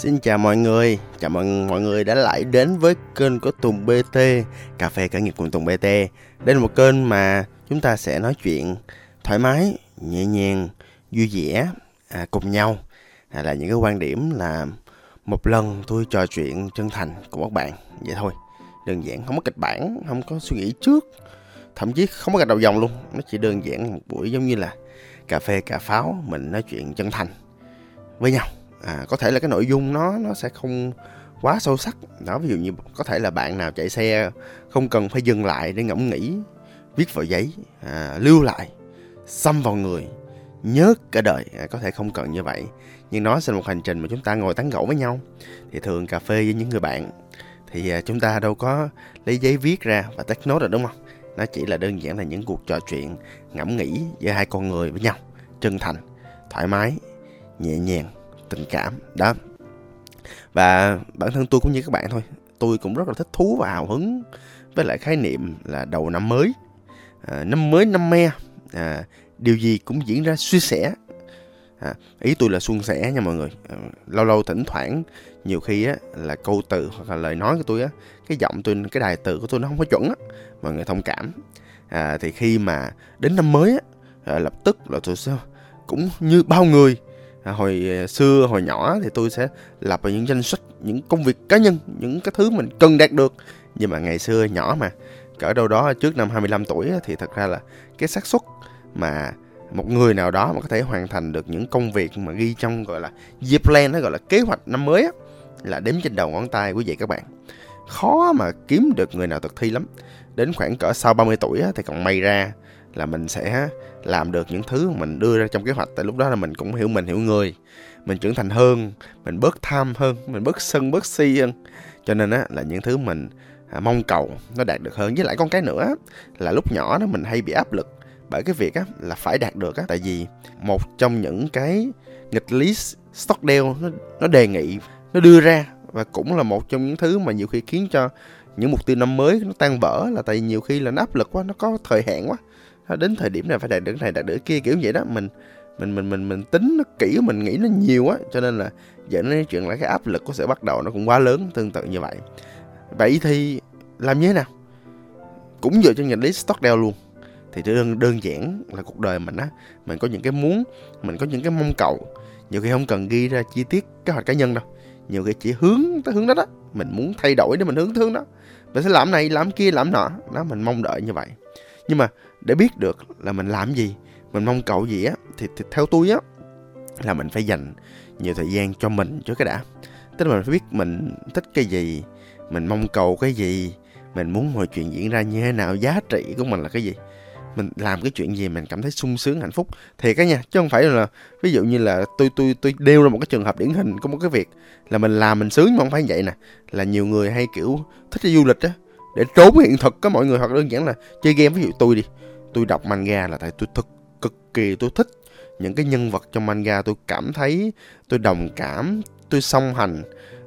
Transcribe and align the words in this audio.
Xin 0.00 0.18
chào 0.18 0.38
mọi 0.38 0.56
người, 0.56 0.98
chào 1.18 1.30
mừng 1.30 1.66
mọi 1.66 1.80
người 1.80 2.04
đã 2.04 2.14
lại 2.14 2.44
đến 2.44 2.78
với 2.78 2.94
kênh 3.14 3.40
của 3.40 3.50
Tùng 3.50 3.86
BT, 3.86 4.18
cà 4.78 4.88
phê 4.88 5.08
khởi 5.08 5.20
nghiệp 5.20 5.34
cùng 5.36 5.50
Tùng 5.50 5.64
BT. 5.64 5.82
Đây 6.44 6.54
là 6.54 6.58
một 6.58 6.74
kênh 6.76 7.08
mà 7.08 7.44
chúng 7.68 7.80
ta 7.80 7.96
sẽ 7.96 8.18
nói 8.18 8.34
chuyện 8.42 8.76
thoải 9.24 9.38
mái, 9.38 9.78
nhẹ 9.96 10.26
nhàng, 10.26 10.68
vui 11.10 11.30
vẻ 11.32 11.68
à, 12.08 12.26
cùng 12.30 12.50
nhau. 12.50 12.78
À, 13.30 13.42
là 13.42 13.52
những 13.52 13.68
cái 13.68 13.76
quan 13.76 13.98
điểm 13.98 14.30
là 14.30 14.66
một 15.24 15.46
lần 15.46 15.82
tôi 15.86 16.06
trò 16.10 16.26
chuyện 16.26 16.68
chân 16.74 16.90
thành 16.90 17.14
cùng 17.30 17.42
các 17.42 17.52
bạn, 17.52 17.72
vậy 18.00 18.14
thôi. 18.18 18.32
Đơn 18.86 19.04
giản, 19.04 19.26
không 19.26 19.36
có 19.36 19.42
kịch 19.44 19.56
bản, 19.56 20.00
không 20.08 20.22
có 20.22 20.38
suy 20.38 20.56
nghĩ 20.56 20.72
trước, 20.80 21.04
thậm 21.76 21.92
chí 21.92 22.06
không 22.06 22.34
có 22.34 22.38
gạch 22.38 22.48
đầu 22.48 22.58
dòng 22.58 22.80
luôn. 22.80 22.90
Nó 23.12 23.20
chỉ 23.30 23.38
đơn 23.38 23.64
giản 23.64 23.92
một 23.92 24.00
buổi 24.06 24.32
giống 24.32 24.46
như 24.46 24.54
là 24.56 24.74
cà 25.28 25.38
phê 25.38 25.60
cà 25.60 25.78
pháo, 25.78 26.24
mình 26.26 26.52
nói 26.52 26.62
chuyện 26.62 26.94
chân 26.94 27.10
thành 27.10 27.28
với 28.18 28.32
nhau 28.32 28.46
à, 28.82 29.04
có 29.08 29.16
thể 29.16 29.30
là 29.30 29.40
cái 29.40 29.48
nội 29.48 29.66
dung 29.66 29.92
nó 29.92 30.18
nó 30.18 30.34
sẽ 30.34 30.48
không 30.48 30.92
quá 31.42 31.58
sâu 31.60 31.76
sắc. 31.76 31.96
Đó 32.20 32.38
ví 32.38 32.48
dụ 32.48 32.56
như 32.56 32.72
có 32.94 33.04
thể 33.04 33.18
là 33.18 33.30
bạn 33.30 33.58
nào 33.58 33.70
chạy 33.70 33.88
xe 33.88 34.30
không 34.70 34.88
cần 34.88 35.08
phải 35.08 35.22
dừng 35.22 35.44
lại 35.44 35.72
để 35.72 35.82
ngẫm 35.82 36.10
nghĩ 36.10 36.32
viết 36.96 37.14
vào 37.14 37.24
giấy 37.24 37.52
à, 37.82 38.18
lưu 38.20 38.42
lại 38.42 38.68
xăm 39.26 39.62
vào 39.62 39.74
người 39.74 40.06
nhớ 40.62 40.94
cả 41.12 41.20
đời. 41.20 41.44
À, 41.58 41.66
có 41.66 41.78
thể 41.78 41.90
không 41.90 42.10
cần 42.10 42.32
như 42.32 42.42
vậy 42.42 42.64
nhưng 43.10 43.22
nó 43.22 43.40
sẽ 43.40 43.52
là 43.52 43.56
một 43.56 43.66
hành 43.66 43.82
trình 43.82 43.98
mà 43.98 44.08
chúng 44.10 44.22
ta 44.22 44.34
ngồi 44.34 44.54
tán 44.54 44.70
gẫu 44.70 44.86
với 44.86 44.96
nhau. 44.96 45.20
Thì 45.72 45.80
thường 45.80 46.06
cà 46.06 46.18
phê 46.18 46.34
với 46.34 46.54
những 46.54 46.68
người 46.68 46.80
bạn 46.80 47.10
thì 47.72 47.90
à, 47.90 48.00
chúng 48.00 48.20
ta 48.20 48.40
đâu 48.40 48.54
có 48.54 48.88
lấy 49.26 49.38
giấy 49.38 49.56
viết 49.56 49.80
ra 49.80 50.08
và 50.16 50.22
take 50.22 50.42
note 50.44 50.60
rồi 50.60 50.68
đúng 50.68 50.86
không? 50.86 50.96
Nó 51.36 51.46
chỉ 51.46 51.66
là 51.66 51.76
đơn 51.76 52.02
giản 52.02 52.18
là 52.18 52.24
những 52.24 52.42
cuộc 52.42 52.66
trò 52.66 52.78
chuyện 52.80 53.16
ngẫm 53.52 53.76
nghĩ 53.76 54.02
giữa 54.18 54.30
hai 54.30 54.46
con 54.46 54.68
người 54.68 54.90
với 54.90 55.00
nhau 55.00 55.14
chân 55.60 55.78
thành 55.78 55.96
thoải 56.50 56.66
mái 56.66 56.92
nhẹ 57.58 57.78
nhàng 57.78 58.19
tình 58.50 58.64
cảm 58.70 58.94
đó. 59.14 59.34
Và 60.52 60.98
bản 61.14 61.32
thân 61.32 61.46
tôi 61.46 61.60
cũng 61.60 61.72
như 61.72 61.82
các 61.82 61.90
bạn 61.90 62.06
thôi 62.10 62.22
tôi 62.58 62.78
cũng 62.78 62.94
rất 62.94 63.08
là 63.08 63.14
thích 63.14 63.28
thú 63.32 63.56
và 63.60 63.70
hào 63.70 63.86
hứng 63.86 64.22
với 64.74 64.84
lại 64.84 64.98
khái 64.98 65.16
niệm 65.16 65.54
là 65.64 65.84
đầu 65.84 66.10
năm 66.10 66.28
mới. 66.28 66.52
À, 67.22 67.44
năm 67.44 67.70
mới 67.70 67.86
năm 67.86 68.10
me 68.10 68.30
à, 68.72 69.04
điều 69.38 69.56
gì 69.56 69.78
cũng 69.78 70.06
diễn 70.06 70.22
ra 70.22 70.36
suy 70.36 70.60
sẻ. 70.60 70.94
À, 71.80 71.94
ý 72.20 72.34
tôi 72.34 72.50
là 72.50 72.60
suôn 72.60 72.82
sẻ 72.82 73.12
nha 73.12 73.20
mọi 73.20 73.34
người. 73.34 73.50
À, 73.68 73.76
lâu 74.06 74.24
lâu 74.24 74.42
thỉnh 74.42 74.64
thoảng 74.66 75.02
nhiều 75.44 75.60
khi 75.60 75.84
á 75.84 75.96
là 76.16 76.34
câu 76.34 76.62
từ 76.68 76.90
hoặc 76.96 77.08
là 77.08 77.16
lời 77.16 77.34
nói 77.34 77.56
của 77.56 77.62
tôi 77.62 77.82
á 77.82 77.88
cái 78.26 78.38
giọng 78.40 78.62
tôi 78.62 78.84
cái 78.90 79.00
đài 79.00 79.16
từ 79.16 79.38
của 79.38 79.46
tôi 79.46 79.60
nó 79.60 79.68
không 79.68 79.78
có 79.78 79.84
chuẩn 79.84 80.08
á 80.08 80.14
mọi 80.62 80.72
người 80.72 80.84
thông 80.84 81.02
cảm. 81.02 81.32
À, 81.88 82.18
thì 82.20 82.30
khi 82.30 82.58
mà 82.58 82.90
đến 83.18 83.36
năm 83.36 83.52
mới 83.52 83.72
á 83.72 83.78
à, 84.24 84.38
lập 84.38 84.52
tức 84.64 84.90
là 84.90 85.00
tôi 85.02 85.16
sẽ 85.16 85.32
cũng 85.86 86.10
như 86.20 86.42
bao 86.42 86.64
người 86.64 86.96
À, 87.44 87.52
hồi 87.52 87.86
ờ, 88.00 88.06
xưa 88.06 88.46
hồi 88.46 88.62
nhỏ 88.62 88.96
thì 89.02 89.08
tôi 89.14 89.30
sẽ 89.30 89.48
lập 89.80 90.02
vào 90.02 90.12
những 90.12 90.28
danh 90.28 90.42
sách 90.42 90.60
những 90.80 91.02
công 91.02 91.24
việc 91.24 91.36
cá 91.48 91.56
nhân 91.56 91.78
những 92.00 92.20
cái 92.20 92.32
thứ 92.36 92.50
mình 92.50 92.68
cần 92.78 92.98
đạt 92.98 93.12
được. 93.12 93.34
Nhưng 93.74 93.90
mà 93.90 93.98
ngày 93.98 94.18
xưa 94.18 94.44
nhỏ 94.44 94.76
mà 94.80 94.90
cỡ 95.38 95.52
đâu 95.52 95.68
đó 95.68 95.92
trước 95.92 96.16
năm 96.16 96.30
25 96.30 96.64
tuổi 96.64 96.90
thì 97.04 97.16
thật 97.16 97.34
ra 97.36 97.46
là 97.46 97.60
cái 97.98 98.08
xác 98.08 98.26
suất 98.26 98.40
mà 98.94 99.32
một 99.72 99.90
người 99.90 100.14
nào 100.14 100.30
đó 100.30 100.52
mà 100.52 100.60
có 100.60 100.68
thể 100.68 100.80
hoàn 100.80 101.08
thành 101.08 101.32
được 101.32 101.48
những 101.48 101.66
công 101.66 101.92
việc 101.92 102.18
mà 102.18 102.32
ghi 102.32 102.54
trong 102.58 102.84
gọi 102.84 103.00
là 103.00 103.10
year 103.40 103.62
plan 103.62 103.92
nó 103.92 104.00
gọi 104.00 104.10
là 104.10 104.18
kế 104.28 104.40
hoạch 104.40 104.68
năm 104.68 104.84
mới 104.84 105.02
á, 105.02 105.10
là 105.62 105.80
đếm 105.80 105.94
trên 106.00 106.16
đầu 106.16 106.30
ngón 106.30 106.48
tay 106.48 106.72
quý 106.72 106.84
vị 106.84 106.96
các 106.96 107.08
bạn. 107.08 107.22
Khó 107.88 108.32
mà 108.32 108.50
kiếm 108.68 108.92
được 108.96 109.14
người 109.14 109.26
nào 109.26 109.40
thực 109.40 109.56
thi 109.56 109.70
lắm. 109.70 109.86
Đến 110.34 110.52
khoảng 110.52 110.76
cỡ 110.76 110.92
sau 110.92 111.14
30 111.14 111.36
tuổi 111.36 111.60
á, 111.60 111.72
thì 111.74 111.82
còn 111.82 112.04
may 112.04 112.20
ra 112.20 112.52
là 112.94 113.06
mình 113.06 113.28
sẽ 113.28 113.68
làm 114.04 114.32
được 114.32 114.46
những 114.50 114.62
thứ 114.62 114.90
mình 114.90 115.18
đưa 115.18 115.38
ra 115.38 115.46
trong 115.46 115.64
kế 115.64 115.72
hoạch. 115.72 115.88
Tại 115.96 116.04
lúc 116.04 116.16
đó 116.16 116.30
là 116.30 116.36
mình 116.36 116.54
cũng 116.54 116.74
hiểu 116.74 116.88
mình 116.88 117.06
hiểu 117.06 117.18
người. 117.18 117.54
Mình 118.06 118.18
trưởng 118.18 118.34
thành 118.34 118.50
hơn 118.50 118.92
mình 119.24 119.40
bớt 119.40 119.62
tham 119.62 119.92
hơn 119.96 120.16
mình 120.26 120.44
bớt 120.44 120.60
sân 120.60 120.90
bớt 120.90 121.06
si 121.06 121.40
hơn. 121.40 121.52
Cho 122.04 122.14
nên 122.14 122.30
á 122.30 122.46
là 122.50 122.62
những 122.62 122.80
thứ 122.80 122.96
mình 122.96 123.28
à, 123.70 123.80
mong 123.80 124.02
cầu 124.02 124.30
nó 124.56 124.64
đạt 124.64 124.80
được 124.80 124.96
hơn. 124.96 125.14
Với 125.14 125.24
lại 125.24 125.36
con 125.36 125.48
cái 125.48 125.62
nữa 125.62 125.94
là 126.38 126.52
lúc 126.52 126.72
nhỏ 126.72 126.98
đó 126.98 127.06
mình 127.06 127.24
hay 127.24 127.42
bị 127.42 127.52
áp 127.52 127.72
lực 127.72 127.88
bởi 128.30 128.42
cái 128.42 128.54
việc 128.58 128.74
á 128.74 128.84
là 129.00 129.14
phải 129.14 129.38
đạt 129.38 129.56
được 129.56 129.76
á. 129.76 129.84
Tại 129.88 130.00
vì 130.04 130.26
một 130.62 130.82
trong 130.98 131.20
những 131.20 131.48
cái 131.48 131.88
nghịch 132.30 132.52
lý 132.52 132.74
Stockdale 133.12 133.74
nó 133.80 133.90
nó 134.20 134.26
đề 134.26 134.46
nghị 134.46 134.78
nó 135.12 135.20
đưa 135.20 135.40
ra 135.40 135.66
và 135.92 136.04
cũng 136.04 136.36
là 136.36 136.42
một 136.42 136.68
trong 136.68 136.86
những 136.86 136.96
thứ 136.96 137.18
mà 137.18 137.32
nhiều 137.32 137.46
khi 137.46 137.62
khiến 137.66 137.88
cho 137.90 138.08
những 138.56 138.70
mục 138.70 138.86
tiêu 138.86 138.96
năm 138.96 139.16
mới 139.16 139.40
nó 139.44 139.52
tan 139.58 139.80
vỡ 139.80 140.06
là 140.12 140.22
tại 140.22 140.36
vì 140.36 140.40
nhiều 140.40 140.60
khi 140.60 140.80
là 140.80 140.90
nó 140.90 141.02
áp 141.02 141.14
lực 141.14 141.28
quá 141.32 141.42
nó 141.42 141.54
có 141.58 141.78
thời 141.84 142.02
hạn 142.06 142.30
quá 142.30 142.36
đến 142.96 143.16
thời 143.16 143.30
điểm 143.30 143.48
này 143.48 143.58
phải 143.58 143.68
đạt 143.68 143.84
được 143.84 144.00
này, 144.00 144.12
đạt 144.12 144.26
được 144.26 144.38
kia, 144.44 144.60
kiểu 144.60 144.76
vậy 144.82 144.92
đó. 144.92 145.04
Mình 145.08 145.28
mình 145.78 145.94
mình 145.94 146.10
mình 146.10 146.28
mình 146.28 146.42
tính 146.42 146.74
nó 146.78 146.84
kỹ, 146.98 147.18
mình 147.22 147.44
nghĩ 147.44 147.56
nó 147.60 147.68
nhiều 147.78 148.08
á, 148.08 148.16
cho 148.32 148.40
nên 148.40 148.58
là 148.58 148.70
dẫn 149.08 149.30
đến 149.30 149.44
chuyện 149.44 149.68
là 149.68 149.76
cái 149.76 149.88
áp 149.88 150.06
lực 150.06 150.24
của 150.24 150.32
sẽ 150.32 150.46
bắt 150.46 150.62
đầu 150.62 150.82
nó 150.82 150.90
cũng 150.90 151.08
quá 151.08 151.18
lớn, 151.18 151.50
tương 151.54 151.70
tự 151.70 151.84
như 151.84 152.00
vậy. 152.00 152.16
Vậy 152.98 153.20
thì 153.22 153.60
làm 153.98 154.20
như 154.20 154.26
thế 154.26 154.32
nào? 154.32 154.44
Cũng 155.60 155.82
dựa 155.82 155.92
trên 155.94 156.08
nghịch 156.08 156.18
lý 156.18 156.32
Stockdale 156.32 156.76
luôn. 156.76 156.92
Thì 157.52 157.62
đơn 157.64 157.98
đơn 157.98 158.22
giản 158.22 158.62
là 158.72 158.82
cuộc 158.82 158.98
đời 158.98 159.18
mình 159.18 159.36
á, 159.36 159.48
mình 159.86 159.98
có 159.98 160.08
những 160.08 160.22
cái 160.22 160.32
muốn, 160.32 160.64
mình 161.02 161.16
có 161.16 161.26
những 161.26 161.42
cái 161.42 161.50
mong 161.50 161.72
cầu. 161.78 162.06
Nhiều 162.50 162.62
khi 162.62 162.70
không 162.70 162.86
cần 162.86 163.08
ghi 163.08 163.28
ra 163.28 163.42
chi 163.54 163.64
tiết 163.64 163.84
kế 164.04 164.12
hoạch 164.12 164.26
cá 164.26 164.32
nhân 164.32 164.54
đâu. 164.54 164.64
Nhiều 165.08 165.24
khi 165.24 165.32
chỉ 165.40 165.54
hướng 165.58 165.82
tới 166.04 166.14
hướng 166.14 166.26
đó 166.26 166.34
đó. 166.34 166.46
Mình 166.72 166.88
muốn 166.92 167.12
thay 167.18 167.34
đổi 167.34 167.56
để 167.58 167.64
mình 167.64 167.76
hướng 167.76 167.94
tới 167.94 168.04
hướng 168.04 168.12
đó. 168.12 168.24
Mình 168.74 168.82
sẽ 168.82 168.88
làm 168.88 169.10
này, 169.10 169.28
làm 169.28 169.50
kia, 169.50 169.70
làm 169.70 169.92
nọ. 169.92 170.10
Đó, 170.34 170.44
mình 170.44 170.62
mong 170.62 170.82
đợi 170.82 171.02
như 171.02 171.12
vậy. 171.12 171.26
Nhưng 171.88 171.98
mà 171.98 172.08
để 172.40 172.54
biết 172.54 172.76
được 172.76 172.96
là 173.18 173.32
mình 173.32 173.48
làm 173.48 173.72
gì 173.72 173.94
mình 174.32 174.44
mong 174.44 174.62
cầu 174.62 174.86
gì 174.86 175.04
á 175.04 175.14
thì, 175.38 175.46
thì 175.56 175.64
theo 175.70 175.86
tôi 175.86 176.10
á 176.10 176.18
là 177.02 177.14
mình 177.14 177.28
phải 177.28 177.44
dành 177.44 177.74
nhiều 178.18 178.34
thời 178.34 178.52
gian 178.52 178.74
cho 178.74 178.88
mình 178.88 179.20
trước 179.24 179.34
cái 179.38 179.46
đã. 179.46 179.62
Tức 180.18 180.28
là 180.28 180.34
mình 180.34 180.44
phải 180.44 180.52
biết 180.52 180.62
mình 180.70 181.14
thích 181.34 181.44
cái 181.54 181.64
gì 181.64 182.02
mình 182.50 182.66
mong 182.66 182.88
cầu 182.88 183.16
cái 183.20 183.32
gì 183.32 183.74
mình 184.14 184.30
muốn 184.30 184.54
mọi 184.54 184.66
chuyện 184.66 184.92
diễn 184.92 185.10
ra 185.10 185.22
như 185.22 185.40
thế 185.40 185.52
nào 185.52 185.74
giá 185.74 186.00
trị 186.08 186.34
của 186.38 186.44
mình 186.44 186.62
là 186.62 186.68
cái 186.68 186.84
gì. 186.84 186.94
Mình 187.56 187.70
làm 187.76 188.00
cái 188.00 188.10
chuyện 188.10 188.36
gì 188.36 188.48
mình 188.48 188.66
cảm 188.66 188.82
thấy 188.82 188.90
sung 188.90 189.16
sướng 189.16 189.40
hạnh 189.40 189.52
phúc. 189.52 189.68
Thì 189.98 190.14
cái 190.14 190.26
nha 190.26 190.42
chứ 190.50 190.60
không 190.60 190.68
phải 190.68 190.82
là 190.82 191.06
ví 191.42 191.52
dụ 191.52 191.64
như 191.64 191.78
là 191.78 192.04
tôi 192.18 192.30
tôi 192.36 192.54
tôi 192.60 192.74
nêu 192.78 193.02
ra 193.02 193.08
một 193.08 193.18
cái 193.18 193.26
trường 193.26 193.44
hợp 193.44 193.58
điển 193.58 193.70
hình 193.70 194.00
có 194.00 194.08
một 194.08 194.18
cái 194.20 194.30
việc 194.30 194.48
là 194.90 194.98
mình 194.98 195.18
làm 195.18 195.38
mình 195.38 195.50
sướng 195.50 195.66
nhưng 195.66 195.76
mà 195.76 195.82
không 195.84 195.90
phải 195.90 196.04
vậy 196.08 196.22
nè 196.22 196.32
là 196.70 196.84
nhiều 196.84 197.06
người 197.06 197.30
hay 197.30 197.46
kiểu 197.54 197.84
thích 198.10 198.22
đi 198.24 198.34
du 198.34 198.44
lịch 198.44 198.60
á 198.60 198.70
để 199.16 199.24
trốn 199.36 199.58
hiện 199.58 199.76
thực 199.80 200.00
có 200.00 200.08
mọi 200.08 200.26
người 200.26 200.38
hoặc 200.38 200.50
đơn 200.52 200.70
giản 200.70 200.84
là 200.84 200.94
chơi 201.22 201.34
game 201.34 201.48
ví 201.48 201.62
dụ 201.62 201.70
tôi 201.78 201.94
đi 201.94 202.02
tôi 202.54 202.66
đọc 202.66 202.86
manga 202.86 203.28
là 203.28 203.38
tại 203.38 203.50
tôi 203.58 203.68
thực 203.74 203.86
cực 204.22 204.34
kỳ 204.54 204.76
tôi 204.76 204.90
thích. 204.94 205.08
Những 205.58 205.74
cái 205.74 205.84
nhân 205.84 206.10
vật 206.10 206.28
trong 206.32 206.46
manga 206.46 206.82
tôi 206.82 206.94
cảm 207.06 207.32
thấy, 207.32 207.72
tôi 208.08 208.18
đồng 208.18 208.48
cảm, 208.56 209.02
tôi 209.30 209.40
song 209.40 209.74
hành, 209.74 210.02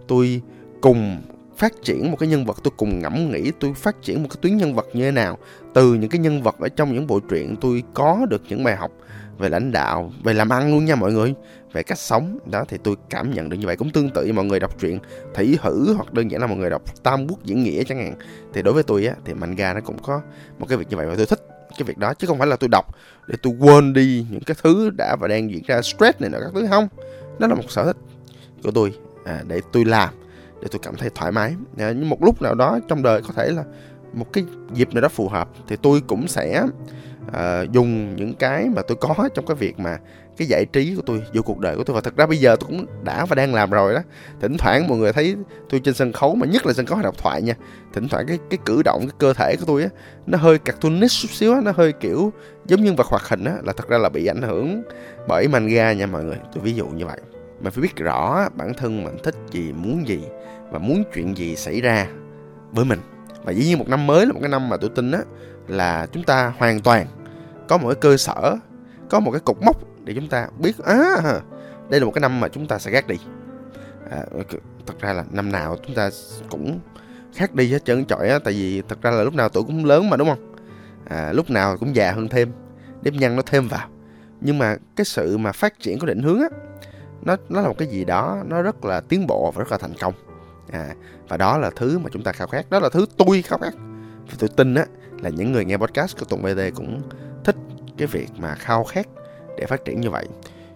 tôi 0.08 0.42
cùng 0.82 1.22
phát 1.58 1.74
triển 1.84 2.12
một 2.12 2.18
cái 2.20 2.30
nhân 2.30 2.46
vật, 2.46 2.58
tôi 2.64 2.74
cùng 2.78 3.00
ngẫm 3.00 3.32
nghĩ, 3.32 3.52
tôi 3.60 3.74
phát 3.74 3.96
triển 4.02 4.24
một 4.24 4.30
cái 4.30 4.38
tuyến 4.42 4.58
nhân 4.58 4.76
vật 4.76 4.88
như 4.94 5.04
thế 5.04 5.12
nào. 5.12 5.38
Từ 5.74 5.94
những 5.94 6.10
cái 6.10 6.20
nhân 6.20 6.42
vật 6.42 6.56
ở 6.60 6.70
trong 6.70 6.94
những 6.94 7.08
bộ 7.08 7.20
truyện 7.20 7.56
tôi 7.62 7.84
có 7.94 8.26
được 8.30 8.42
những 8.50 8.64
bài 8.64 8.76
học 8.76 8.92
về 9.38 9.50
lãnh 9.50 9.72
đạo, 9.72 10.12
về 10.24 10.34
làm 10.34 10.50
ăn 10.50 10.72
luôn 10.72 10.86
nha 10.86 10.96
mọi 10.96 11.14
người. 11.14 11.34
Về 11.74 11.84
cách 11.84 11.98
sống, 11.98 12.40
đó 12.52 12.66
thì 12.68 12.78
tôi 12.84 12.96
cảm 13.10 13.32
nhận 13.32 13.50
được 13.50 13.58
như 13.58 13.66
vậy. 13.66 13.78
Cũng 13.78 13.90
tương 13.90 14.10
tự 14.10 14.26
như 14.26 14.34
mọi 14.34 14.46
người 14.46 14.60
đọc 14.60 14.80
truyện 14.80 15.00
thủy 15.34 15.58
hử 15.62 15.94
hoặc 15.94 16.14
đơn 16.14 16.32
giản 16.32 16.42
là 16.42 16.48
mọi 16.48 16.58
người 16.58 16.70
đọc 16.70 17.04
tam 17.04 17.28
quốc 17.28 17.44
diễn 17.44 17.64
nghĩa 17.64 17.84
chẳng 17.84 17.98
hạn. 17.98 18.16
Thì 18.54 18.62
đối 18.62 18.74
với 18.74 18.84
tôi 18.84 19.06
á, 19.06 19.16
thì 19.26 19.34
manga 19.34 19.74
nó 19.74 19.82
cũng 19.82 19.98
có 20.04 20.22
một 20.60 20.66
cái 20.70 20.78
việc 20.78 20.90
như 20.90 20.98
vậy 20.98 21.06
và 21.06 21.16
tôi 21.16 21.26
thích 21.26 21.53
cái 21.78 21.84
việc 21.86 21.98
đó 21.98 22.14
chứ 22.14 22.28
không 22.28 22.38
phải 22.38 22.48
là 22.48 22.56
tôi 22.56 22.68
đọc 22.68 22.96
để 23.28 23.36
tôi 23.42 23.54
quên 23.60 23.94
đi 23.94 24.26
những 24.30 24.44
cái 24.44 24.58
thứ 24.64 24.90
đã 24.98 25.16
và 25.20 25.28
đang 25.28 25.52
diễn 25.52 25.64
ra 25.68 25.82
stress 25.82 26.22
này 26.22 26.30
nọ 26.30 26.40
các 26.40 26.52
thứ 26.54 26.68
không. 26.70 26.88
Đó 27.40 27.48
là 27.48 27.56
một 27.56 27.72
sở 27.72 27.86
thích 27.86 27.98
của 28.64 28.72
tôi 28.72 28.94
à, 29.26 29.42
để 29.48 29.62
tôi 29.72 29.86
làm 29.86 30.10
để 30.62 30.68
tôi 30.72 30.80
cảm 30.84 30.96
thấy 30.96 31.10
thoải 31.16 31.32
mái. 31.32 31.56
À, 31.78 31.92
nhưng 31.92 32.10
một 32.10 32.24
lúc 32.24 32.42
nào 32.42 32.56
đó 32.56 32.80
trong 32.88 33.04
đời 33.04 33.22
có 33.22 33.34
thể 33.36 33.52
là 33.52 33.64
một 34.14 34.34
cái 34.34 34.44
dịp 34.74 34.94
nào 34.94 35.02
đó 35.02 35.10
phù 35.10 35.30
hợp 35.30 35.50
thì 35.68 35.76
tôi 35.82 36.02
cũng 36.08 36.28
sẽ 36.28 36.66
uh, 37.28 37.72
dùng 37.72 38.16
những 38.16 38.34
cái 38.34 38.70
mà 38.76 38.82
tôi 38.82 38.98
có 39.02 39.30
trong 39.34 39.46
cái 39.46 39.56
việc 39.56 39.80
mà 39.80 39.98
cái 40.38 40.48
giải 40.48 40.66
trí 40.74 40.96
của 40.96 41.02
tôi 41.06 41.24
vô 41.34 41.42
cuộc 41.42 41.60
đời 41.60 41.76
của 41.76 41.84
tôi. 41.84 41.96
Và 41.96 42.02
thật 42.02 42.18
ra 42.18 42.26
bây 42.26 42.38
giờ 42.38 42.56
tôi 42.60 42.68
cũng 42.68 42.86
đã 43.04 43.26
và 43.26 43.36
đang 43.36 43.54
làm 43.54 43.70
rồi 43.70 43.94
đó. 43.94 44.00
Thỉnh 44.42 44.58
thoảng 44.58 44.88
mọi 44.88 44.98
người 44.98 45.14
thấy 45.14 45.36
tôi 45.70 45.82
trên 45.84 45.94
sân 45.94 46.14
khấu 46.14 46.36
mà 46.36 46.48
nhất 46.48 46.66
là 46.66 46.74
sân 46.74 46.86
khấu 46.86 47.00
độc 47.04 47.18
thoại 47.18 47.42
nha 47.42 47.54
thỉnh 47.94 48.08
thoảng 48.08 48.26
cái 48.28 48.40
cái 48.50 48.58
cử 48.66 48.82
động 48.86 49.02
cái 49.02 49.16
cơ 49.18 49.34
thể 49.34 49.56
của 49.56 49.66
tôi 49.68 49.84
á 49.84 49.90
nó 50.28 50.38
hơi 50.38 50.60
cartoonish 50.60 51.22
chút 51.22 51.32
xíu 51.32 51.54
á 51.54 51.62
nó 51.64 51.72
hơi 51.76 51.92
kiểu 51.92 52.34
giống 52.66 52.84
như 52.84 52.94
vật 52.94 53.08
hoạt 53.08 53.30
hình 53.30 53.46
á 53.46 53.54
là 53.64 53.74
thật 53.74 53.88
ra 53.88 53.98
là 53.98 54.10
bị 54.10 54.26
ảnh 54.26 54.42
hưởng 54.42 54.84
bởi 55.28 55.48
manga 55.48 55.94
nha 55.94 56.06
mọi 56.06 56.24
người. 56.24 56.38
Tôi 56.54 56.64
ví 56.64 56.74
dụ 56.74 56.88
như 56.88 57.06
vậy. 57.06 57.20
Mình 57.62 57.74
phải 57.74 57.82
biết 57.82 57.96
rõ 57.96 58.50
bản 58.56 58.74
thân 58.74 59.04
mình 59.04 59.18
thích 59.24 59.36
gì 59.52 59.72
muốn 59.74 60.08
gì 60.08 60.24
và 60.72 60.80
muốn 60.80 61.04
chuyện 61.14 61.38
gì 61.38 61.56
xảy 61.56 61.82
ra 61.82 62.08
với 62.72 62.86
mình 62.86 63.00
và 63.44 63.52
dĩ 63.52 63.66
nhiên 63.66 63.80
một 63.80 63.88
năm 63.88 64.08
mới 64.08 64.26
là 64.26 64.34
một 64.34 64.40
cái 64.42 64.50
năm 64.50 64.70
mà 64.70 64.78
tôi 64.78 64.90
tin 64.96 65.12
á 65.12 65.20
là 65.68 66.08
chúng 66.12 66.24
ta 66.24 66.54
hoàn 66.58 66.80
toàn 66.80 67.08
có 67.68 67.78
một 67.78 67.88
cái 67.88 67.96
cơ 67.96 68.18
sở 68.18 68.58
có 69.10 69.20
một 69.20 69.32
cái 69.32 69.40
cục 69.40 69.62
mốc 69.62 69.78
để 70.04 70.14
chúng 70.16 70.28
ta 70.28 70.48
biết 70.60 70.78
á 70.86 71.16
à, 71.24 71.40
đây 71.90 72.00
là 72.00 72.06
một 72.06 72.12
cái 72.12 72.22
năm 72.22 72.40
mà 72.40 72.48
chúng 72.48 72.68
ta 72.68 72.80
sẽ 72.80 72.92
gác 72.92 73.08
đi. 73.08 73.16
À, 74.12 74.24
thật 74.86 74.94
ra 75.00 75.14
là 75.14 75.24
năm 75.32 75.52
nào 75.52 75.78
chúng 75.86 75.96
ta 75.96 76.10
cũng 76.50 76.80
khác 77.36 77.56
đi 77.56 77.72
hết 77.72 77.86
trơn 77.86 78.06
trọi 78.06 78.30
á 78.30 78.40
tại 78.44 78.54
vì 78.54 78.82
thật 78.90 79.02
ra 79.02 79.12
là 79.12 79.24
lúc 79.24 79.34
nào 79.34 79.50
tuổi 79.50 79.64
cũng 79.64 79.86
lớn 79.86 80.10
mà 80.10 80.18
đúng 80.18 80.30
không? 80.30 80.56
À, 81.10 81.32
lúc 81.34 81.50
nào 81.50 81.78
cũng 81.78 81.96
già 81.96 82.12
hơn 82.12 82.28
thêm 82.28 82.52
nếp 83.04 83.14
nhăn 83.14 83.36
nó 83.36 83.42
thêm 83.46 83.68
vào. 83.68 83.88
Nhưng 84.42 84.58
mà 84.58 84.76
cái 84.96 85.06
sự 85.06 85.38
mà 85.38 85.52
phát 85.52 85.80
triển 85.80 86.00
của 86.00 86.06
định 86.06 86.24
hướng 86.24 86.40
á 86.40 86.48
nó 87.22 87.36
nó 87.50 87.62
là 87.62 87.68
một 87.68 87.78
cái 87.78 87.88
gì 87.88 88.06
đó 88.06 88.44
nó 88.48 88.62
rất 88.62 88.86
là 88.86 89.02
tiến 89.02 89.28
bộ 89.28 89.52
và 89.56 89.60
rất 89.60 89.72
là 89.72 89.78
thành 89.78 89.94
công 90.00 90.14
à 90.72 90.96
và 91.28 91.38
đó 91.38 91.58
là 91.58 91.70
thứ 91.76 92.00
mà 92.00 92.10
chúng 92.14 92.24
ta 92.24 92.32
khao 92.32 92.48
khát, 92.48 92.70
đó 92.70 92.80
là 92.80 92.90
thứ 92.90 93.06
tôi 93.18 93.42
khao 93.42 93.60
khát. 93.60 93.74
Và 94.28 94.36
tôi 94.40 94.50
tin 94.50 94.76
á, 94.76 94.86
là 95.22 95.30
những 95.30 95.52
người 95.52 95.66
nghe 95.66 95.78
podcast 95.78 96.18
của 96.20 96.26
Tùng 96.26 96.42
BT 96.42 96.76
cũng 96.76 97.02
thích 97.44 97.56
cái 97.98 98.08
việc 98.08 98.30
mà 98.38 98.56
khao 98.56 98.84
khát 98.84 99.08
để 99.58 99.66
phát 99.66 99.86
triển 99.86 100.02
như 100.02 100.10
vậy. 100.10 100.28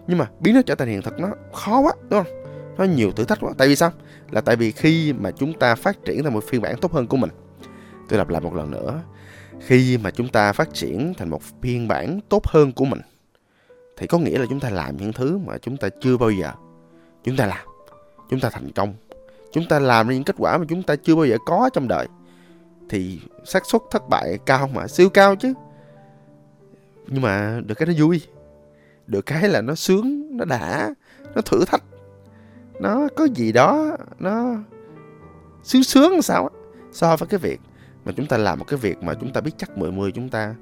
Nhưng 0.06 0.18
mà 0.18 0.30
biến 0.40 0.54
nó 0.54 0.62
trở 0.66 0.74
thành 0.74 0.88
hiện 0.88 1.02
thực 1.02 1.18
nó 1.18 1.28
khó 1.52 1.80
quá, 1.80 1.92
đúng 2.10 2.24
không? 2.24 2.44
Nó 2.78 2.84
nhiều 2.84 3.12
thử 3.12 3.24
thách 3.24 3.40
quá. 3.40 3.52
Tại 3.58 3.68
vì 3.68 3.76
sao? 3.76 3.92
Là 4.30 4.40
tại 4.40 4.56
vì 4.56 4.72
khi 4.72 5.12
mà 5.12 5.30
chúng 5.30 5.58
ta 5.58 5.74
phát 5.74 6.04
triển 6.04 6.22
thành 6.22 6.34
một 6.34 6.44
phiên 6.44 6.62
bản 6.62 6.76
tốt 6.80 6.92
hơn 6.92 7.06
của 7.06 7.16
mình, 7.16 7.30
tôi 8.08 8.18
lặp 8.18 8.28
lại 8.28 8.40
một 8.40 8.54
lần 8.54 8.70
nữa, 8.70 9.00
khi 9.60 9.98
mà 9.98 10.10
chúng 10.10 10.28
ta 10.28 10.52
phát 10.52 10.74
triển 10.74 11.14
thành 11.18 11.28
một 11.28 11.42
phiên 11.62 11.88
bản 11.88 12.20
tốt 12.28 12.46
hơn 12.46 12.72
của 12.72 12.84
mình, 12.84 13.00
thì 13.96 14.06
có 14.06 14.18
nghĩa 14.18 14.38
là 14.38 14.46
chúng 14.50 14.60
ta 14.60 14.70
làm 14.70 14.96
những 14.96 15.12
thứ 15.12 15.38
mà 15.38 15.58
chúng 15.58 15.76
ta 15.76 15.88
chưa 16.00 16.16
bao 16.16 16.30
giờ. 16.30 16.52
Chúng 17.24 17.36
ta 17.36 17.46
làm, 17.46 17.66
chúng 18.30 18.40
ta 18.40 18.50
thành 18.50 18.72
công 18.72 18.94
chúng 19.52 19.64
ta 19.68 19.78
làm 19.78 20.08
ra 20.08 20.14
những 20.14 20.24
kết 20.24 20.36
quả 20.38 20.58
mà 20.58 20.64
chúng 20.68 20.82
ta 20.82 20.96
chưa 20.96 21.14
bao 21.14 21.24
giờ 21.24 21.36
có 21.46 21.70
trong 21.72 21.88
đời. 21.88 22.06
Thì 22.88 23.20
xác 23.44 23.66
suất 23.66 23.82
thất 23.90 24.08
bại 24.08 24.38
cao 24.46 24.68
mà, 24.74 24.86
siêu 24.86 25.08
cao 25.10 25.36
chứ. 25.36 25.52
Nhưng 27.06 27.22
mà 27.22 27.60
được 27.66 27.74
cái 27.74 27.86
nó 27.86 27.92
vui. 27.98 28.22
Được 29.06 29.26
cái 29.26 29.48
là 29.48 29.60
nó 29.60 29.74
sướng, 29.74 30.36
nó 30.36 30.44
đã, 30.44 30.90
nó 31.34 31.40
thử 31.40 31.64
thách. 31.64 31.82
Nó 32.80 33.08
có 33.16 33.24
gì 33.24 33.52
đó, 33.52 33.96
nó 34.18 34.54
sướng 35.62 35.82
sướng 35.82 36.22
sao 36.22 36.42
á. 36.42 36.50
So 36.92 37.16
với 37.16 37.26
cái 37.26 37.40
việc 37.40 37.60
mà 38.04 38.12
chúng 38.16 38.26
ta 38.26 38.36
làm 38.36 38.58
một 38.58 38.64
cái 38.68 38.78
việc 38.78 39.02
mà 39.02 39.14
chúng 39.14 39.32
ta 39.32 39.40
biết 39.40 39.50
chắc 39.56 39.78
10 39.78 39.92
10 39.92 40.12
chúng 40.12 40.28
ta 40.28 40.54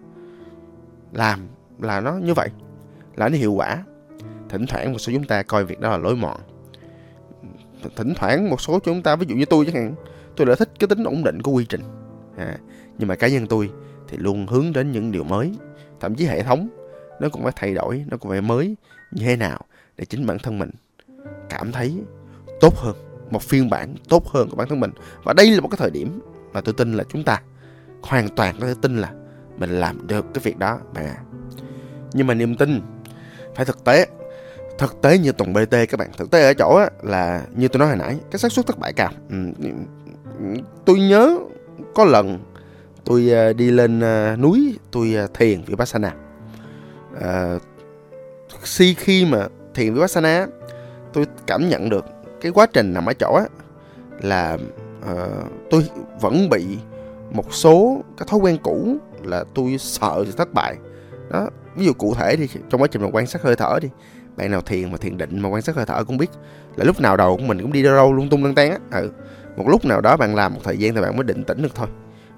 làm 1.13 1.41
là 1.79 2.01
nó 2.01 2.13
như 2.13 2.35
vậy, 2.35 2.49
là 3.17 3.29
nó 3.29 3.37
hiệu 3.37 3.53
quả. 3.53 3.85
Thỉnh 4.49 4.67
thoảng 4.67 4.93
một 4.93 4.99
số 4.99 5.13
chúng 5.13 5.25
ta 5.25 5.43
coi 5.43 5.65
việc 5.65 5.81
đó 5.81 5.91
là 5.91 5.99
lối 5.99 6.17
mòn 6.17 6.41
thỉnh 7.97 8.15
thoảng 8.17 8.51
một 8.51 8.61
số 8.61 8.79
chúng 8.79 9.03
ta 9.03 9.17
ví 9.17 9.27
dụ 9.29 9.37
như 9.37 9.45
tôi 9.45 9.65
chẳng 9.65 9.75
hạn 9.75 9.95
tôi 10.37 10.47
đã 10.47 10.55
thích 10.55 10.69
cái 10.79 10.89
tính 10.89 11.05
ổn 11.05 11.25
định 11.25 11.43
của 11.43 11.53
quy 11.53 11.65
trình. 11.65 11.83
À, 12.37 12.59
nhưng 12.99 13.09
mà 13.09 13.15
cá 13.15 13.29
nhân 13.29 13.47
tôi 13.47 13.71
thì 14.09 14.17
luôn 14.17 14.47
hướng 14.47 14.73
đến 14.73 14.93
những 14.93 15.13
điều 15.13 15.25
mới. 15.25 15.53
Thậm 16.01 16.15
chí 16.15 16.27
hệ 16.27 16.43
thống 16.43 16.69
nó 17.21 17.29
cũng 17.29 17.43
phải 17.43 17.53
thay 17.57 17.75
đổi 17.75 18.05
nó 18.09 18.17
cũng 18.17 18.31
phải 18.31 18.41
mới 18.41 18.77
như 19.13 19.25
thế 19.25 19.37
nào 19.37 19.61
để 19.97 20.05
chính 20.05 20.27
bản 20.27 20.39
thân 20.39 20.59
mình 20.59 20.71
cảm 21.49 21.73
thấy 21.73 22.03
tốt 22.61 22.77
hơn 22.77 22.97
một 23.31 23.43
phiên 23.43 23.71
bản 23.71 23.95
tốt 24.09 24.27
hơn 24.29 24.49
của 24.51 24.57
bản 24.57 24.69
thân 24.69 24.81
mình. 24.81 24.91
Và 25.25 25.33
đây 25.33 25.51
là 25.51 25.61
một 25.61 25.69
cái 25.69 25.79
thời 25.79 25.91
điểm 25.91 26.21
mà 26.53 26.61
tôi 26.61 26.75
tin 26.75 26.93
là 26.93 27.05
chúng 27.09 27.25
ta 27.25 27.43
hoàn 28.03 28.29
toàn 28.29 28.57
có 28.61 28.67
thể 28.67 28.75
tin 28.83 28.97
là 28.97 29.13
mình 29.59 29.71
làm 29.71 30.07
được 30.07 30.27
cái 30.35 30.43
việc 30.45 30.59
đó 30.59 30.81
mà. 30.95 31.15
Nhưng 32.13 32.27
mà 32.27 32.35
niềm 32.35 32.57
tin 32.57 32.81
phải 33.55 33.65
thực 33.65 33.85
tế 33.85 34.07
thực 34.79 35.03
tế 35.03 35.19
như 35.19 35.33
tuần 35.33 35.53
bt 35.53 35.71
các 35.71 35.97
bạn. 35.99 36.11
Thực 36.17 36.31
tế 36.31 36.43
ở 36.47 36.55
chỗ 36.55 36.75
á, 36.77 36.91
là 37.03 37.43
như 37.57 37.69
tôi 37.69 37.79
nói 37.79 37.89
hồi 37.89 37.97
nãy 37.97 38.17
cái 38.31 38.39
xác 38.39 38.53
suất 38.53 38.67
thất 38.67 38.79
bại 38.79 38.93
cao. 38.93 39.11
Ừ, 39.31 39.37
tôi 40.85 41.01
nhớ 41.01 41.39
có 41.95 42.05
lần 42.05 42.39
tôi 43.05 43.33
à, 43.33 43.53
đi 43.53 43.71
lên 43.71 44.01
à, 44.01 44.37
núi 44.37 44.79
tôi 44.91 45.15
à, 45.17 45.27
thiền 45.35 45.63
vipassana. 45.67 46.15
Uh, 47.17 47.63
khi 48.63 48.95
khi 48.95 49.25
mà 49.25 49.47
thiền 49.75 49.95
vipassana 49.95 50.47
tôi 51.13 51.27
cảm 51.47 51.69
nhận 51.69 51.89
được 51.89 52.05
cái 52.41 52.53
quá 52.53 52.67
trình 52.67 52.95
nằm 52.95 53.07
ở 53.07 53.13
chỗ 53.13 53.35
á 53.35 53.45
là 54.23 54.59
uh, 55.13 55.51
tôi 55.71 55.89
vẫn 56.21 56.49
bị 56.49 56.79
một 57.31 57.55
số 57.55 58.03
cái 58.17 58.27
thói 58.31 58.41
quen 58.41 58.59
cũ 58.63 58.97
là 59.23 59.45
tôi 59.55 59.77
sợ 59.79 60.25
thất 60.37 60.55
bại. 60.55 60.77
Đó 61.31 61.49
ví 61.77 61.87
dụ 61.87 61.93
cụ 61.93 62.15
thể 62.15 62.37
thì 62.37 62.49
trong 62.71 62.83
quá 62.83 62.89
trình 62.89 63.03
mà 63.03 63.09
quan 63.13 63.27
sát 63.27 63.43
hơi 63.43 63.57
thở 63.57 63.79
đi 63.83 63.89
bạn 64.37 64.51
nào 64.51 64.61
thiền 64.61 64.93
mà 64.93 64.99
thiền 64.99 65.19
định 65.19 65.41
mà 65.41 65.49
quan 65.49 65.63
sát 65.63 65.77
hơi 65.77 65.87
thở 65.87 66.05
cũng 66.05 66.17
biết. 66.17 66.31
Là 66.77 66.85
lúc 66.85 67.01
nào 67.01 67.17
đầu 67.17 67.37
của 67.37 67.43
mình 67.43 67.63
cũng 67.63 67.73
đi 67.73 67.83
đâu 67.83 68.13
lung 68.13 68.29
tung 68.29 68.45
lăng 68.45 68.55
tan 68.55 68.71
á. 68.71 68.79
Ừ. 69.01 69.11
một 69.57 69.69
lúc 69.69 69.85
nào 69.85 70.01
đó 70.01 70.17
bạn 70.17 70.35
làm 70.35 70.55
một 70.55 70.61
thời 70.65 70.79
gian 70.79 70.95
thì 70.95 71.01
bạn 71.01 71.17
mới 71.17 71.25
định 71.25 71.45
tĩnh 71.45 71.63
được 71.63 71.75
thôi. 71.75 71.87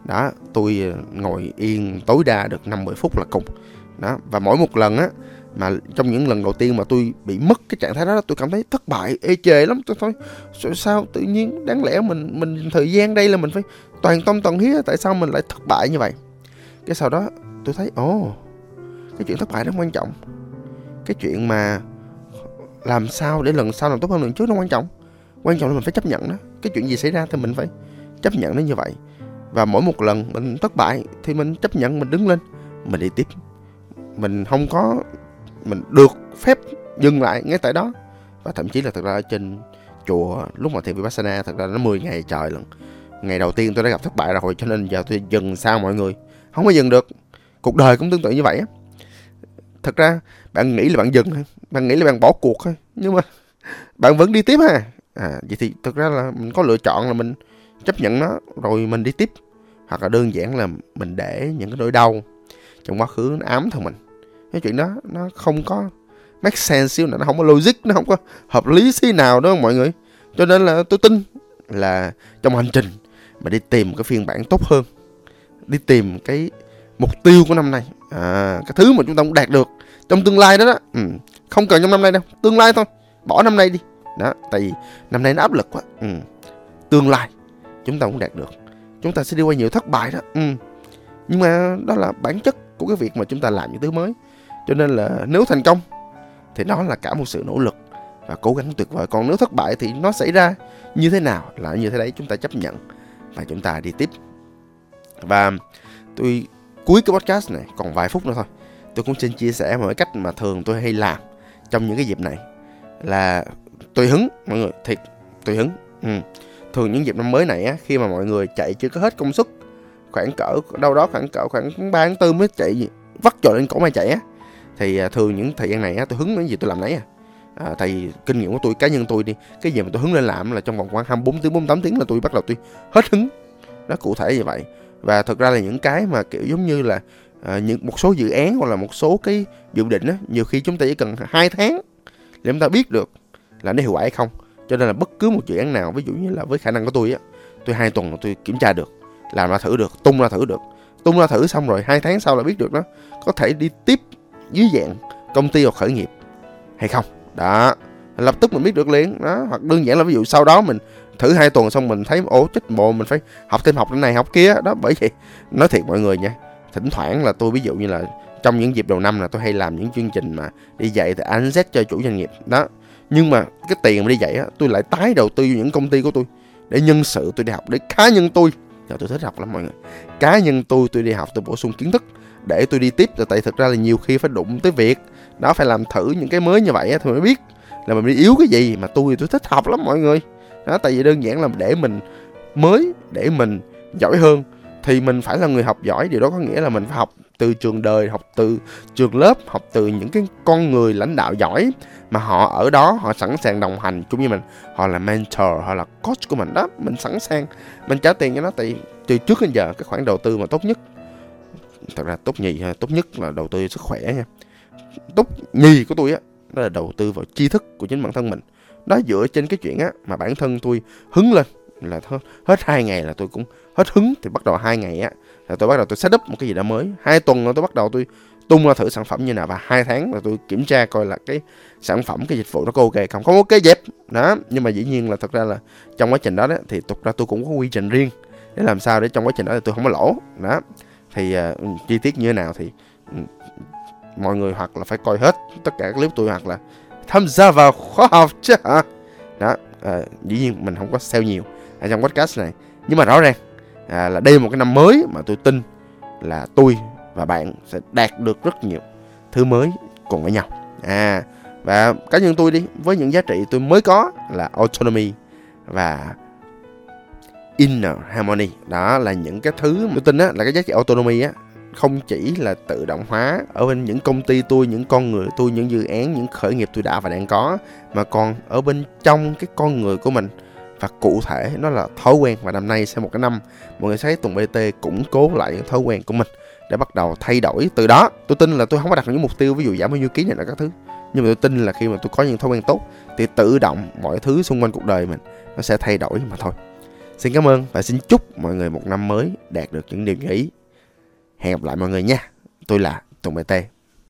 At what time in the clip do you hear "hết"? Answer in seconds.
119.01-119.17, 132.91-133.11, 222.07-222.19, 222.45-222.61, 223.75-223.89, 245.19-245.35